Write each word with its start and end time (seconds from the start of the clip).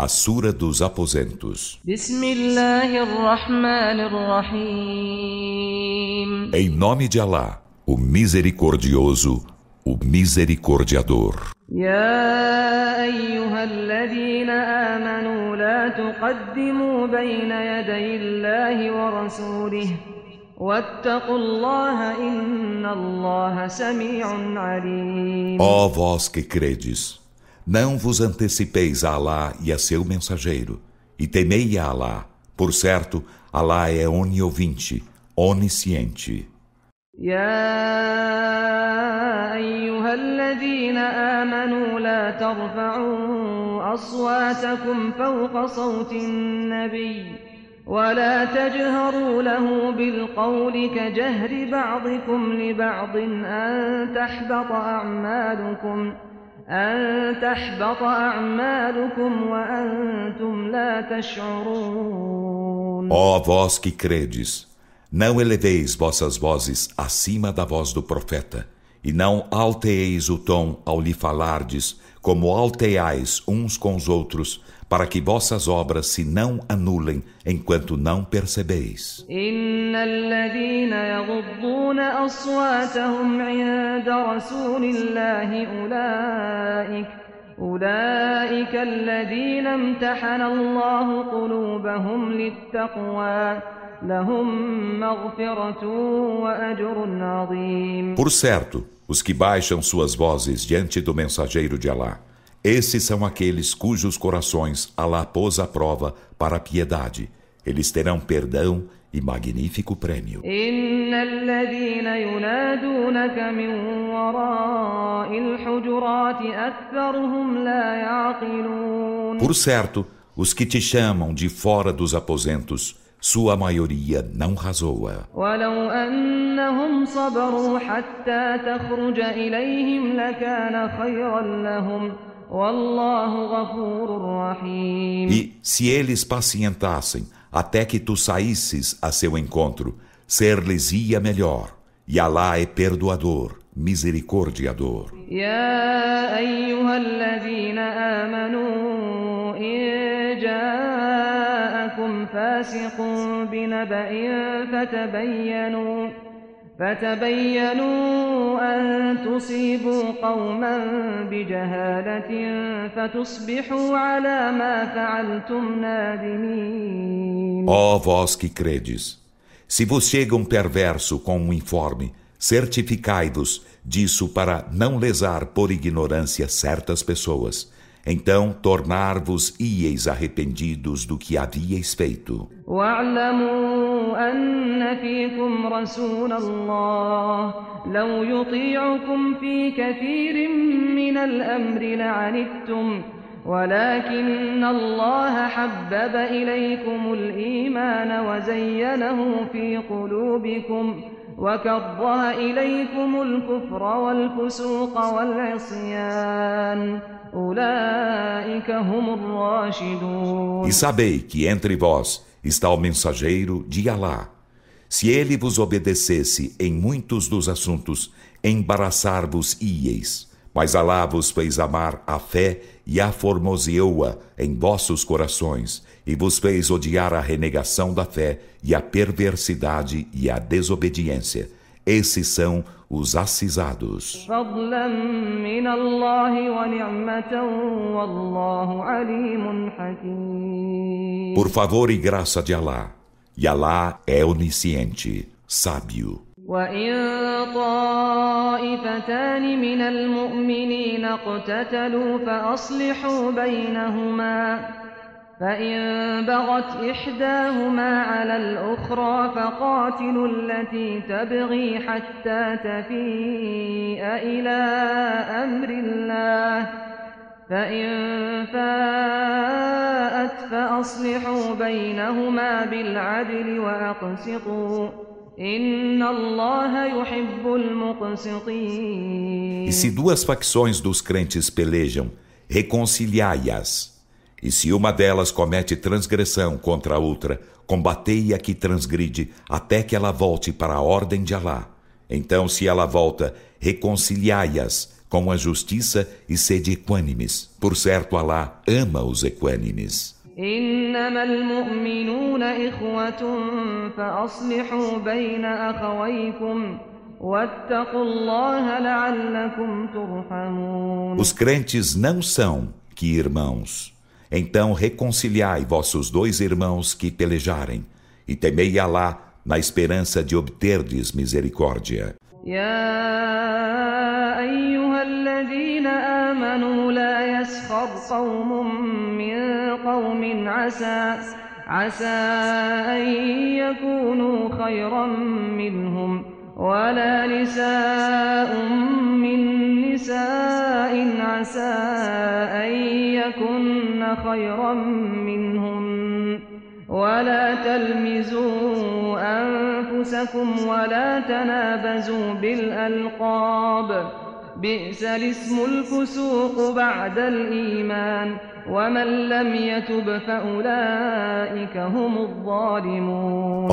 A 0.00 0.06
Sura 0.06 0.52
dos 0.52 0.80
Aposentos. 0.80 1.80
بسم 1.84 2.24
الله 2.24 3.02
الرحمن 3.02 4.00
الرحيم 5.18 6.50
Em 6.54 6.68
nome 6.68 7.08
de 7.08 7.18
Alá, 7.18 7.60
o 7.84 7.96
Misericordioso, 7.96 9.44
o 9.84 9.96
Misericordiador. 10.04 11.34
يا 11.72 13.02
أيها 13.04 13.64
الذين 13.64 14.50
آمنوا 14.50 15.56
لا 15.56 15.88
تقدموا 15.88 17.06
بين 17.06 17.50
يدي 17.50 18.16
الله 18.16 18.90
ورسوله 18.92 19.90
واتقوا 20.56 21.36
الله 21.38 22.16
إن 22.28 22.86
الله 22.86 23.68
سميع 23.68 24.26
عليم 24.60 25.58
Ó 25.60 25.88
vós 25.88 26.28
que 26.28 26.42
credes, 26.42 27.18
não 27.67 27.97
vos 27.97 28.19
antecipeis 28.21 29.03
a 29.03 29.13
Alá 29.13 29.53
e 29.61 29.71
a 29.71 29.77
seu 29.77 30.03
mensageiro, 30.03 30.81
e 31.17 31.27
temei 31.27 31.77
a 31.77 31.85
Alá. 31.85 32.25
Por 32.57 32.73
certo, 32.73 33.23
Alá 33.51 33.89
é 33.89 34.07
oniovinte, 34.07 35.03
onisciente. 35.35 36.53
يا 37.19 37.53
أيها 39.53 40.13
الذين 40.13 40.97
آمنوا 40.97 41.99
لا 41.99 42.31
ترفعوا 42.31 43.93
أصواتكم 43.93 45.11
فوق 45.11 45.65
صوت 45.65 46.11
النبي 46.11 47.25
ولا 47.85 48.45
تجهروا 48.45 49.41
له 49.41 49.91
بالقول 49.91 50.89
كجهر 50.95 51.71
بعضكم 51.71 52.53
لبعض 52.53 53.17
أن 53.45 54.13
تحبط 54.15 54.71
أعمالكم 54.71 56.13
أن 56.69 57.41
تحبط 57.41 58.01
أعمالكم 58.01 59.47
وأنتم 59.47 60.67
لا 60.67 61.01
تشعرون 61.19 62.63
Ó 63.09 63.39
vós 63.39 63.77
que 63.77 63.91
credes, 63.91 64.67
não 65.11 65.39
eleveis 65.41 65.93
vossas 65.93 66.37
vozes 66.37 66.89
acima 66.97 67.51
da 67.51 67.65
voz 67.65 67.91
do 67.93 68.01
profeta, 68.01 68.67
e 69.03 69.11
não 69.11 69.45
alteeis 69.51 70.29
o 70.29 70.37
tom 70.37 70.81
ao 70.85 71.01
lhe 71.01 71.13
falardes, 71.13 71.99
como 72.21 72.49
alteais 72.49 73.43
uns 73.47 73.77
com 73.77 73.95
os 73.95 74.07
outros, 74.07 74.63
para 74.89 75.07
que 75.07 75.19
vossas 75.19 75.67
obras 75.67 76.07
se 76.07 76.23
não 76.23 76.59
anulem 76.69 77.23
enquanto 77.45 77.97
não 77.97 78.23
percebeis. 78.23 79.25
إن 79.29 79.95
الذين 79.95 80.93
يغضون 80.93 81.99
أصواتهم 81.99 83.41
عند 83.41 84.09
رسول 84.09 84.83
الله 84.83 85.49
أولئك 85.65 87.07
أولئك 87.59 88.75
الذين 88.75 89.67
امتحن 89.67 90.41
الله 90.41 91.23
قلوبهم 91.23 92.31
للتقوى 92.31 93.61
لهم 94.03 94.99
مغفرة 94.99 95.87
وأجر 96.43 97.23
عظيم 97.23 98.15
Por 98.15 98.31
certo, 98.31 98.85
os 99.07 99.21
que 99.21 99.33
baixam 99.33 99.81
suas 99.81 100.15
vozes 100.15 100.65
diante 100.65 100.99
do 101.01 101.13
mensageiro 101.13 101.77
de 101.77 101.89
Alá, 101.89 102.19
esses 102.62 103.04
são 103.04 103.24
aqueles 103.24 103.72
cujos 103.72 104.16
corações 104.16 104.92
Allah 104.96 105.24
pôs 105.24 105.60
à 105.60 105.66
prova 105.66 106.14
para 106.36 106.56
a 106.56 106.60
piedade. 106.60 107.30
Eles 107.64 107.90
terão 107.92 108.18
perdão 108.18 108.84
e 109.12 109.20
magnífico 109.20 109.94
prêmio. 109.94 110.42
Por 119.38 119.54
certo, 119.54 120.06
os 120.36 120.52
que 120.52 120.66
te 120.66 120.80
chamam 120.80 121.32
de 121.32 121.48
fora 121.48 121.92
dos 121.92 122.14
aposentos, 122.14 122.96
sua 123.20 123.56
maioria 123.56 124.28
não 124.34 124.54
razoa. 124.54 125.28
ولو 132.51 132.69
أنهم 132.69 133.47
صبروا 133.47 133.83
حتى 133.83 133.83
تخرج 133.83 133.85
إليهم 133.85 133.85
لكان 133.85 133.85
خيرا 133.85 133.93
لهم 133.93 133.93
والله 133.93 134.01
غفور 134.01 134.09
رحيم 134.51 135.29
E 135.29 135.53
se 135.61 135.87
eles 135.89 136.23
pacientassem 136.23 137.27
até 137.51 137.85
que 137.85 137.99
tu 137.99 138.15
saísses 138.17 138.97
a 139.01 139.11
seu 139.11 139.37
encontro, 139.37 139.97
ser-lhes-ia 140.27 141.19
melhor. 141.19 141.67
E 142.07 142.19
Alá 142.19 142.59
é 142.59 142.65
perdoador, 142.65 143.59
misericordiador. 143.75 145.13
يا 145.29 146.37
أيها 146.37 146.97
الذين 146.97 147.77
آمنوا 147.79 149.57
إن 149.57 150.39
جاءكم 150.41 152.25
فاسق 152.25 153.01
بنبأ 153.51 154.11
فتبينوا 154.71 156.09
فتبينوا 156.79 158.59
أن 158.61 159.17
تصيبوا 159.25 160.03
قوما 160.21 160.77
بجهالة 161.31 162.31
فتصبحوا 162.95 163.97
على 163.97 164.51
ما 164.51 164.85
فعلتم 164.85 165.81
نادمين 165.81 167.65
Ó 167.67 167.97
vós 167.97 168.35
que 168.35 168.49
credes, 168.49 169.19
se 169.67 169.85
vos 169.85 170.09
chega 170.09 170.35
um 170.35 170.43
perverso 170.43 171.19
com 171.19 171.39
um 171.39 171.53
informe, 171.53 172.13
certificai-vos 172.37 173.61
disso 173.85 174.27
para 174.29 174.67
não 174.71 174.97
lesar 174.97 175.45
por 175.47 175.71
ignorância 175.71 176.49
certas 176.49 177.01
pessoas. 177.01 177.71
Então 178.05 178.51
tornar-vos 178.51 179.55
ieis 179.59 180.07
arrependidos 180.07 181.05
do 181.05 181.17
que 181.17 181.37
havíeis 181.37 181.93
feito. 181.93 182.49
واعلموا 182.67 184.31
أن 184.31 184.97
فيكم 185.01 185.73
رسول 185.73 186.33
الله 186.33 187.53
لو 187.87 188.23
يطيعكم 188.23 189.33
في 189.33 189.71
كثير 189.71 190.49
من 190.95 191.17
الأمر 191.17 191.81
لعنتم 191.81 193.01
ولكن 193.45 194.63
الله 194.63 195.47
حبب 195.47 196.15
إليكم 196.15 197.13
الإيمان 197.13 198.25
وزينه 198.25 199.45
في 199.51 199.77
قلوبكم 199.77 201.01
وكره 201.37 202.31
إليكم 202.31 203.21
الكفر 203.21 203.83
والفسوق 203.83 205.13
والعصيان 205.13 206.99
أولئك 207.33 208.71
هم 208.71 209.13
الراشدون 209.13 210.69
E 210.69 210.73
sabei 210.73 211.19
que 211.19 211.47
entre 211.47 211.75
vós 211.75 212.23
está 212.43 212.69
o 212.69 212.77
mensageiro 212.77 213.65
de 213.67 213.89
Alá. 213.89 214.29
Se 214.87 215.09
ele 215.09 215.35
vos 215.37 215.57
obedecesse 215.57 216.55
em 216.59 216.71
muitos 216.71 217.27
dos 217.27 217.49
assuntos, 217.49 218.13
embaraçar-vos 218.43 219.57
ieis. 219.59 220.31
Mas 220.53 220.75
Alá 220.75 221.05
vos 221.05 221.31
fez 221.31 221.57
amar 221.57 222.03
a 222.05 222.19
fé 222.19 222.61
e 222.85 223.01
a 223.01 223.11
formoseou-a 223.11 224.17
em 224.37 224.55
vossos 224.55 225.03
corações, 225.03 225.83
e 226.07 226.15
vos 226.15 226.39
fez 226.39 226.69
odiar 226.71 227.13
a 227.13 227.19
renegação 227.19 227.93
da 227.93 228.05
fé 228.05 228.39
e 228.63 228.73
a 228.75 228.81
perversidade 228.81 230.07
e 230.13 230.29
a 230.29 230.39
desobediência. 230.39 231.49
Esses 231.85 232.27
são 232.27 232.63
os 232.89 233.15
acisados. 233.15 234.25
فضلا 234.27 234.87
من 234.87 235.67
الله 235.67 236.49
ونعمة 236.49 237.33
والله 237.97 238.83
عليم 238.83 239.69
حكيم 239.69 241.33
Por 241.35 241.49
favor 241.49 241.89
e 241.89 241.97
graça 241.97 242.41
de 242.41 242.53
Alá. 242.53 242.91
E 243.37 243.47
Alá 243.47 243.99
é 244.07 244.23
onisciente, 244.23 245.27
sábio. 245.47 246.21
وإن 246.45 246.93
طائفتان 247.55 249.61
من 249.61 249.81
المؤمنين 249.81 251.05
اقتتلوا 251.05 252.17
فأصلحوا 252.17 253.31
بينهما 253.31 254.59
فإن 255.40 256.26
بغت 256.26 256.84
إحداهما 256.90 258.02
على 258.02 258.36
الأخرى 258.36 259.32
فقاتلوا 259.34 260.28
التي 260.28 261.00
تبغي 261.00 261.78
حتى 261.78 262.56
تفيء 262.56 264.02
إلى 264.02 264.58
أمر 265.44 265.68
الله 265.68 266.70
فإن 267.50 267.86
فاءت 268.46 270.32
فأصلحوا 270.50 271.54
بينهما 271.54 272.64
بالعدل 272.64 273.58
وأقسطوا 273.58 274.88
إن 275.40 276.02
الله 276.02 276.84
يحب 276.84 277.54
المقسطين 277.54 278.88
E 279.68 279.72
se 279.72 279.90
duas 279.90 280.24
facções 280.24 280.80
dos 280.80 281.00
crentes 281.00 281.50
pelejam, 281.50 282.10
reconciliai-as. 282.50 283.97
E 284.41 284.51
se 284.51 284.73
uma 284.73 284.91
delas 284.91 285.31
comete 285.31 285.75
transgressão 285.75 286.57
contra 286.57 286.95
a 286.95 286.99
outra, 286.99 287.39
combatei 287.65 288.33
a 288.33 288.37
que 288.37 288.53
transgride 288.53 289.31
até 289.49 289.81
que 289.81 289.95
ela 289.95 290.11
volte 290.11 290.51
para 290.51 290.73
a 290.73 290.81
ordem 290.81 291.23
de 291.23 291.33
Alá. 291.33 291.69
Então, 292.09 292.47
se 292.47 292.67
ela 292.67 292.85
volta, 292.85 293.33
reconciliai-as 293.59 294.93
com 295.07 295.31
a 295.31 295.37
justiça 295.37 296.09
e 296.27 296.37
sede 296.37 296.71
equânimes. 296.73 297.49
Por 297.59 297.75
certo, 297.77 298.17
Alá 298.17 298.61
ama 298.67 299.03
os 299.03 299.23
equânimes. 299.23 300.13
إنما 300.39 301.23
المؤمنون 301.23 302.43
إخوة 302.43 303.21
فأصلحوا 303.97 304.97
بين 304.97 305.45
أخويكم 305.45 306.77
واتقوا 307.21 308.03
الله 308.03 308.79
لعلكم 308.79 309.87
ترحمون 309.93 311.19
Os 311.19 311.31
crentes 311.31 311.95
não 311.95 312.21
são 312.21 312.69
que 312.95 313.15
irmãos. 313.15 313.93
Então 314.31 314.73
reconciliai 314.73 315.63
vossos 315.63 316.09
dois 316.09 316.39
irmãos 316.39 316.93
que 316.93 317.11
pelejarem, 317.11 317.85
e 318.27 318.35
temei 318.35 318.79
Alá 318.79 319.35
na 319.45 319.59
esperança 319.59 320.23
de 320.23 320.35
obterdes 320.35 321.11
misericórdia. 321.11 322.15
يا 322.45 324.39
أيها 324.39 325.01
الذين 325.03 325.87
آمنوا 325.87 326.91
لا 326.91 327.39
يسخر 327.39 327.87
قوم 328.09 328.49
من 329.17 329.37
قوم 329.77 330.49
عسى 330.49 331.19
عسى 331.67 332.05
أن 332.95 333.07
يكونوا 333.63 334.65
خيرا 334.65 335.05
منهم 335.57 336.25
ولا 336.58 337.26
نساء 337.26 338.62
من 339.22 339.40
نساء 339.92 341.16
عسى 341.20 341.74
أن 342.50 342.72
يكن 343.14 344.16
خيرا 344.28 344.74
منهن. 345.24 346.38
ولا 346.88 347.54
تلمزوا 347.54 349.20
أنفسكم 349.20 350.68
ولا 350.68 351.20
تنابزوا 351.20 352.32
بالألقاب. 352.34 354.12
بئس 354.56 355.04
الاسم 355.04 355.64
الفسوق 355.64 356.76
بعد 356.76 357.18
الإيمان. 357.18 358.36
ومن 358.70 359.28
لم 359.28 359.54
يتب 359.54 360.18
فأولئك 360.18 361.76
هم 361.76 362.18
الظالمون. 362.18 363.70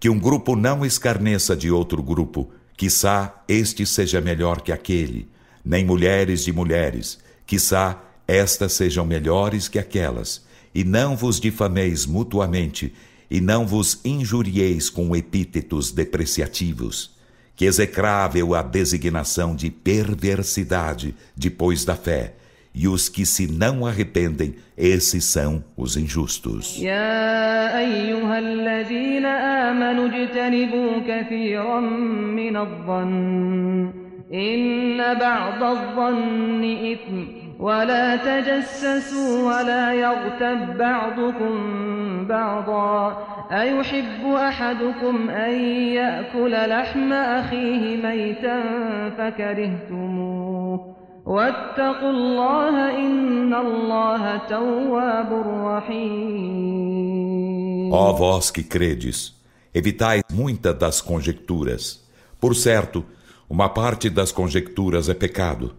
Que 0.00 0.08
um 0.08 0.18
grupo 0.18 0.56
não 0.56 0.84
escarneça 0.84 1.54
de 1.54 1.70
outro 1.70 2.02
grupo, 2.02 2.50
quiçá 2.74 3.44
este 3.46 3.84
seja 3.84 4.18
melhor 4.18 4.62
que 4.62 4.72
aquele, 4.72 5.28
nem 5.62 5.84
mulheres 5.84 6.42
de 6.42 6.52
mulheres, 6.52 7.18
quiçá 7.46 8.02
estas 8.26 8.72
sejam 8.72 9.04
melhores 9.04 9.68
que 9.68 9.78
aquelas, 9.78 10.42
e 10.74 10.84
não 10.84 11.14
vos 11.14 11.38
difameis 11.38 12.06
mutuamente, 12.06 12.94
e 13.30 13.42
não 13.42 13.66
vos 13.66 14.00
injurieis 14.02 14.88
com 14.88 15.14
epítetos 15.14 15.92
depreciativos. 15.92 17.14
Que 17.54 17.66
execrável 17.66 18.54
a 18.54 18.62
designação 18.62 19.54
de 19.54 19.70
perversidade 19.70 21.14
depois 21.36 21.84
da 21.84 21.94
fé, 21.94 22.36
e 22.74 22.88
os 22.88 23.08
que 23.08 23.26
se 23.26 23.46
não 23.46 23.86
arrependem, 23.86 24.54
esses 24.76 25.24
são 25.24 25.62
os 25.76 25.96
injustos. 25.96 26.80
ولا 37.60 38.16
تجسسوا 38.16 39.32
ولا 39.48 39.92
يغتب 39.92 40.78
بعضكم 40.78 41.54
بعضا. 42.26 43.26
أيحب 43.52 44.32
أحدكم 44.34 45.30
أن 45.30 45.54
يأكل 46.00 46.50
لحم 46.68 47.12
أخيه 47.12 47.96
ميتا 47.96 48.62
فكرهتموه. 49.18 50.59
Ó 57.92 58.12
vós 58.12 58.50
que 58.50 58.62
credes, 58.62 59.34
evitai 59.74 60.22
muitas 60.32 60.78
das 60.78 61.00
conjecturas. 61.00 62.02
Por 62.40 62.54
certo, 62.54 63.04
uma 63.48 63.68
parte 63.68 64.08
das 64.08 64.32
conjecturas 64.32 65.08
é 65.08 65.14
pecado. 65.14 65.74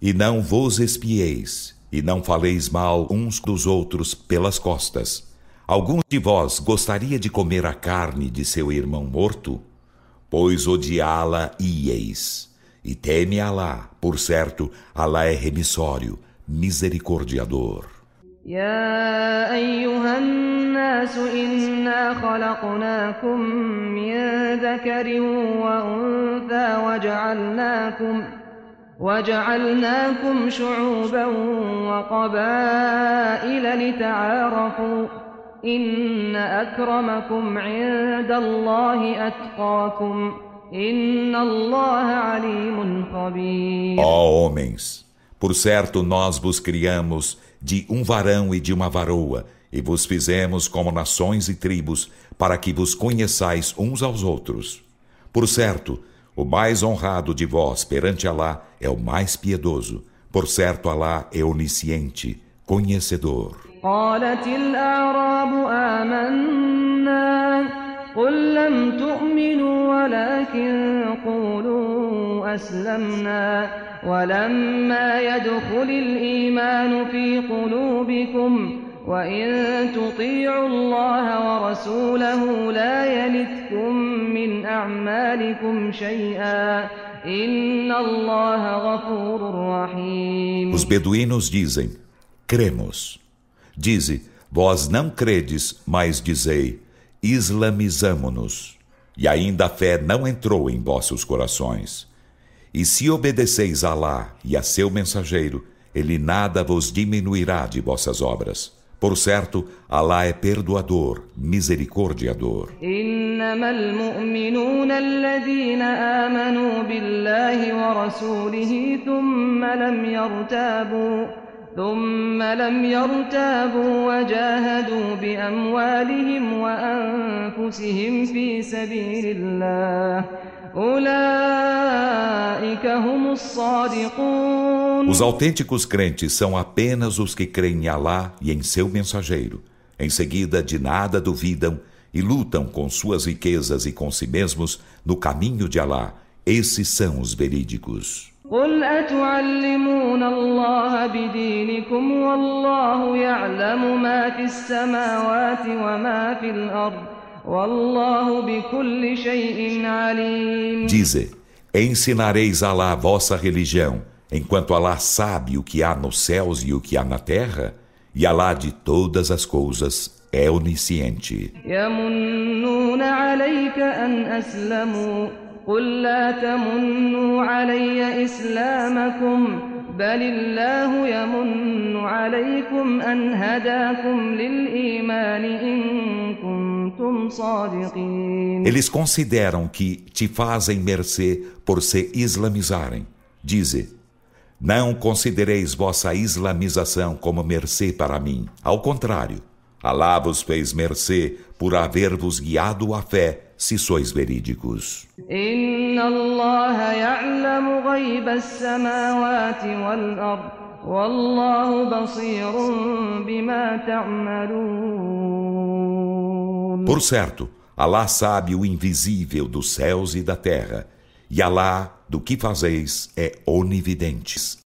E 0.00 0.12
não 0.12 0.40
vos 0.40 0.78
espieis, 0.78 1.74
e 1.90 2.00
não 2.02 2.22
faleis 2.22 2.68
mal 2.68 3.06
uns 3.10 3.40
dos 3.40 3.66
outros 3.66 4.14
pelas 4.14 4.58
costas. 4.58 5.26
Algum 5.66 6.00
de 6.08 6.18
vós 6.18 6.58
gostaria 6.60 7.18
de 7.18 7.28
comer 7.28 7.66
a 7.66 7.74
carne 7.74 8.30
de 8.30 8.44
seu 8.44 8.70
irmão 8.70 9.04
morto? 9.04 9.60
Pois 10.30 10.66
odiá-la 10.66 11.50
ieis. 11.60 12.54
E 12.88 12.94
teme 12.94 13.40
Alá, 13.40 13.90
por 14.00 14.16
certo, 14.16 14.70
Alá 14.94 15.24
é 15.24 15.34
remissório, 15.34 16.20
misericordiador. 16.46 17.84
يا 18.46 19.54
أيها 19.54 20.18
الناس 20.18 21.18
إنا 21.18 22.14
خلقناكم 22.14 23.40
من 23.90 24.14
ذكر 24.54 25.20
وأنثى 25.60 26.76
وجعلناكم 26.86 28.24
وجعلناكم 29.00 30.50
شعوبا 30.50 31.24
وقبائل 31.90 33.64
لتعارفوا. 33.90 35.06
إن 35.64 36.36
أكرمكم 36.36 37.58
عند 37.58 38.32
الله 38.32 39.26
أتقاكم. 39.26 40.45
إن 40.73 41.35
الله 41.35 42.05
عليم 42.05 43.05
خبير 43.13 43.99
Ó 43.99 44.31
homens, 44.31 45.05
por 45.39 45.53
certo 45.53 46.01
nós 46.03 46.37
vos 46.37 46.59
criamos 46.59 47.37
de 47.61 47.85
um 47.89 48.03
varão 48.03 48.55
e 48.55 48.59
de 48.59 48.73
uma 48.73 48.89
varoa, 48.89 49.45
e 49.71 49.81
vos 49.81 50.05
fizemos 50.05 50.67
como 50.67 50.91
nações 50.91 51.49
e 51.49 51.55
tribos, 51.55 52.09
para 52.37 52.57
que 52.57 52.73
vos 52.73 52.95
conheçais 52.95 53.73
uns 53.77 54.01
aos 54.01 54.23
outros. 54.23 54.81
Por 55.31 55.47
certo, 55.47 55.99
o 56.35 56.43
mais 56.43 56.83
honrado 56.83 57.33
de 57.35 57.45
vós 57.45 57.83
perante 57.83 58.27
Alá 58.27 58.63
é 58.79 58.89
o 58.89 58.97
mais 58.97 59.35
piedoso. 59.35 60.03
Por 60.31 60.47
certo, 60.47 60.89
Alá 60.89 61.27
é 61.33 61.43
onisciente, 61.43 62.41
conhecedor. 62.65 63.71
قالت 63.83 64.47
الأعراب 64.47 65.53
آمنا 65.67 67.21
قل 68.16 68.54
لم 68.54 68.98
تؤمنوا 68.98 70.04
ولكن 70.04 71.04
قولوا 71.24 72.54
أسلمنا 72.54 73.70
ولما 74.06 75.20
يدخل 75.20 75.82
الإيمان 75.90 77.04
في 77.04 77.38
قلوبكم 77.38 78.80
وإن 79.06 79.48
تطيعوا 79.92 80.68
الله 80.68 81.26
ورسوله 81.46 82.72
لا 82.72 83.26
يلتكم 83.26 83.94
من 84.34 84.66
أعمالكم 84.66 85.92
شيئا 85.92 86.84
إن 87.24 87.92
الله 87.92 88.62
غفور 88.76 89.40
رحيم 89.68 90.72
Os 90.74 90.84
beduínos 90.84 91.50
dizem: 91.50 91.90
Cremos. 92.46 93.18
Dize: 93.76 94.22
Vós 94.50 94.88
não 94.88 95.10
credes, 95.10 95.82
mas 95.86 96.20
dizei: 96.20 96.85
Islamizamo-nos. 97.21 98.77
E 99.17 99.27
ainda 99.27 99.65
a 99.65 99.69
fé 99.69 100.01
não 100.01 100.27
entrou 100.27 100.69
em 100.69 100.81
vossos 100.81 101.23
corações. 101.23 102.07
E 102.73 102.85
se 102.85 103.09
obedeceis 103.09 103.83
a 103.83 103.91
Alá 103.91 104.33
e 104.43 104.55
a 104.55 104.63
seu 104.63 104.89
mensageiro, 104.89 105.65
ele 105.93 106.17
nada 106.17 106.63
vos 106.63 106.91
diminuirá 106.91 107.67
de 107.67 107.81
vossas 107.81 108.21
obras. 108.21 108.71
Por 108.99 109.17
certo, 109.17 109.65
Alá 109.89 110.25
é 110.25 110.31
perdoador, 110.33 111.23
misericordiador. 111.35 112.69
إنما 112.83 113.69
المؤمنون 113.69 114.91
الذين 114.91 115.81
آمنوا 115.81 116.83
بالله 116.83 117.59
ورسوله 117.73 118.99
ثم 119.05 119.65
لم 119.65 120.05
يرتابوا 120.05 121.27
ثم 121.75 122.43
لم 122.43 122.85
يرتابوا 122.85 123.93
وجاهدوا 124.07 125.15
بأموالهم 125.15 126.53
وأنفسهم 126.53 128.25
في 128.25 128.61
سبيل 128.61 129.37
الله 129.37 130.25
أولئك 130.75 131.25
هم 132.85 133.31
الصادقون 133.31 135.09
Os 135.09 135.21
autênticos 135.21 135.85
crentes 135.85 136.33
são 136.33 136.57
apenas 136.57 137.19
os 137.19 137.33
que 137.35 137.45
creem 137.45 137.85
em 137.85 137.87
Alá 137.87 138.33
e 138.41 138.51
em 138.51 138.61
seu 138.61 138.87
mensageiro. 138.87 139.61
Em 139.99 140.09
seguida, 140.09 140.61
de 140.61 140.77
nada 140.79 141.19
duvidam 141.19 141.79
e 142.13 142.21
lutam 142.21 142.65
com 142.65 142.89
suas 142.89 143.25
riquezas 143.25 143.85
e 143.85 143.91
com 143.91 144.11
si 144.11 144.27
mesmos 144.27 144.79
no 145.05 145.15
caminho 145.15 145.67
de 145.69 145.79
Alá. 145.79 146.13
Esses 146.45 146.87
são 146.89 147.19
os 147.19 147.33
verídicos. 147.33 148.31
قل 148.51 148.83
أتعلمون 148.83 150.23
الله 150.23 151.07
بدينكم 151.07 152.11
والله 152.11 153.17
يعلم 153.17 154.01
ما 154.01 154.29
في 154.29 154.43
السماوات 154.43 155.65
وما 155.67 156.37
في 156.41 156.49
الأرض 156.49 157.03
والله 157.45 158.41
بكل 158.41 159.17
شيء 159.17 159.85
عليم 159.85 160.87
Dize: 160.87 161.31
Ensinareis 161.73 162.63
a 162.63 162.69
Alá 162.69 162.91
a 162.91 162.95
vossa 162.95 163.35
religião, 163.37 164.01
enquanto 164.31 164.73
Alá 164.73 164.97
sabe 164.97 165.57
o 165.57 165.63
que 165.63 165.81
há 165.83 165.95
nos 165.95 166.19
céus 166.19 166.63
e 166.63 166.73
o 166.73 166.81
que 166.81 166.97
há 166.97 167.03
na 167.03 167.19
terra, 167.19 167.73
e 168.13 168.25
Alá 168.25 168.53
de 168.53 168.71
todas 168.71 169.31
as 169.31 169.45
coisas 169.45 170.21
é 170.33 170.49
onisciente. 170.49 171.53
يمنون 171.65 173.01
عليك 173.01 173.79
أن 173.79 174.25
أسلموا 174.25 175.27
قل 175.67 176.01
لا 176.01 176.31
تمنوا 176.31 177.43
علي 177.43 178.25
إسلامكم 178.25 179.59
بل 179.97 180.21
الله 180.21 181.07
يمن 181.07 181.97
عليكم 181.97 183.01
أن 183.01 183.33
هداكم 183.33 184.33
للإيمان 184.33 185.43
إن 185.43 185.81
كنتم 186.35 187.29
صادقين 187.29 188.65
Eles 188.65 188.89
consideram 188.89 189.67
que 189.67 189.95
te 190.13 190.27
fazem 190.27 190.79
mercê 190.79 191.43
por 191.65 191.81
se 191.81 192.11
islamizarem. 192.13 193.05
Dize, 193.43 193.95
não 194.59 194.93
considereis 194.93 195.73
vossa 195.73 196.13
islamização 196.13 197.15
como 197.15 197.43
mercê 197.43 197.91
para 197.91 198.19
mim. 198.19 198.47
Ao 198.63 198.79
contrário, 198.81 199.41
Alá 199.83 200.19
vos 200.19 200.43
fez 200.43 200.73
mercê 200.73 201.37
por 201.58 201.74
haver-vos 201.74 202.38
guiado 202.40 202.94
à 202.94 203.02
fé, 203.02 203.52
se 203.56 203.78
sois 203.78 204.12
verídicos. 204.12 205.06
Por 216.84 217.00
certo, 217.00 217.48
Alá 217.76 218.06
sabe 218.06 218.54
o 218.54 218.64
invisível 218.64 219.46
dos 219.46 219.72
céus 219.72 220.14
e 220.14 220.22
da 220.22 220.36
terra, 220.36 220.86
e 221.28 221.42
Alá, 221.42 222.00
do 222.08 222.20
que 222.20 222.36
fazeis, 222.36 223.10
é 223.16 223.38
onividentes. 223.44 224.65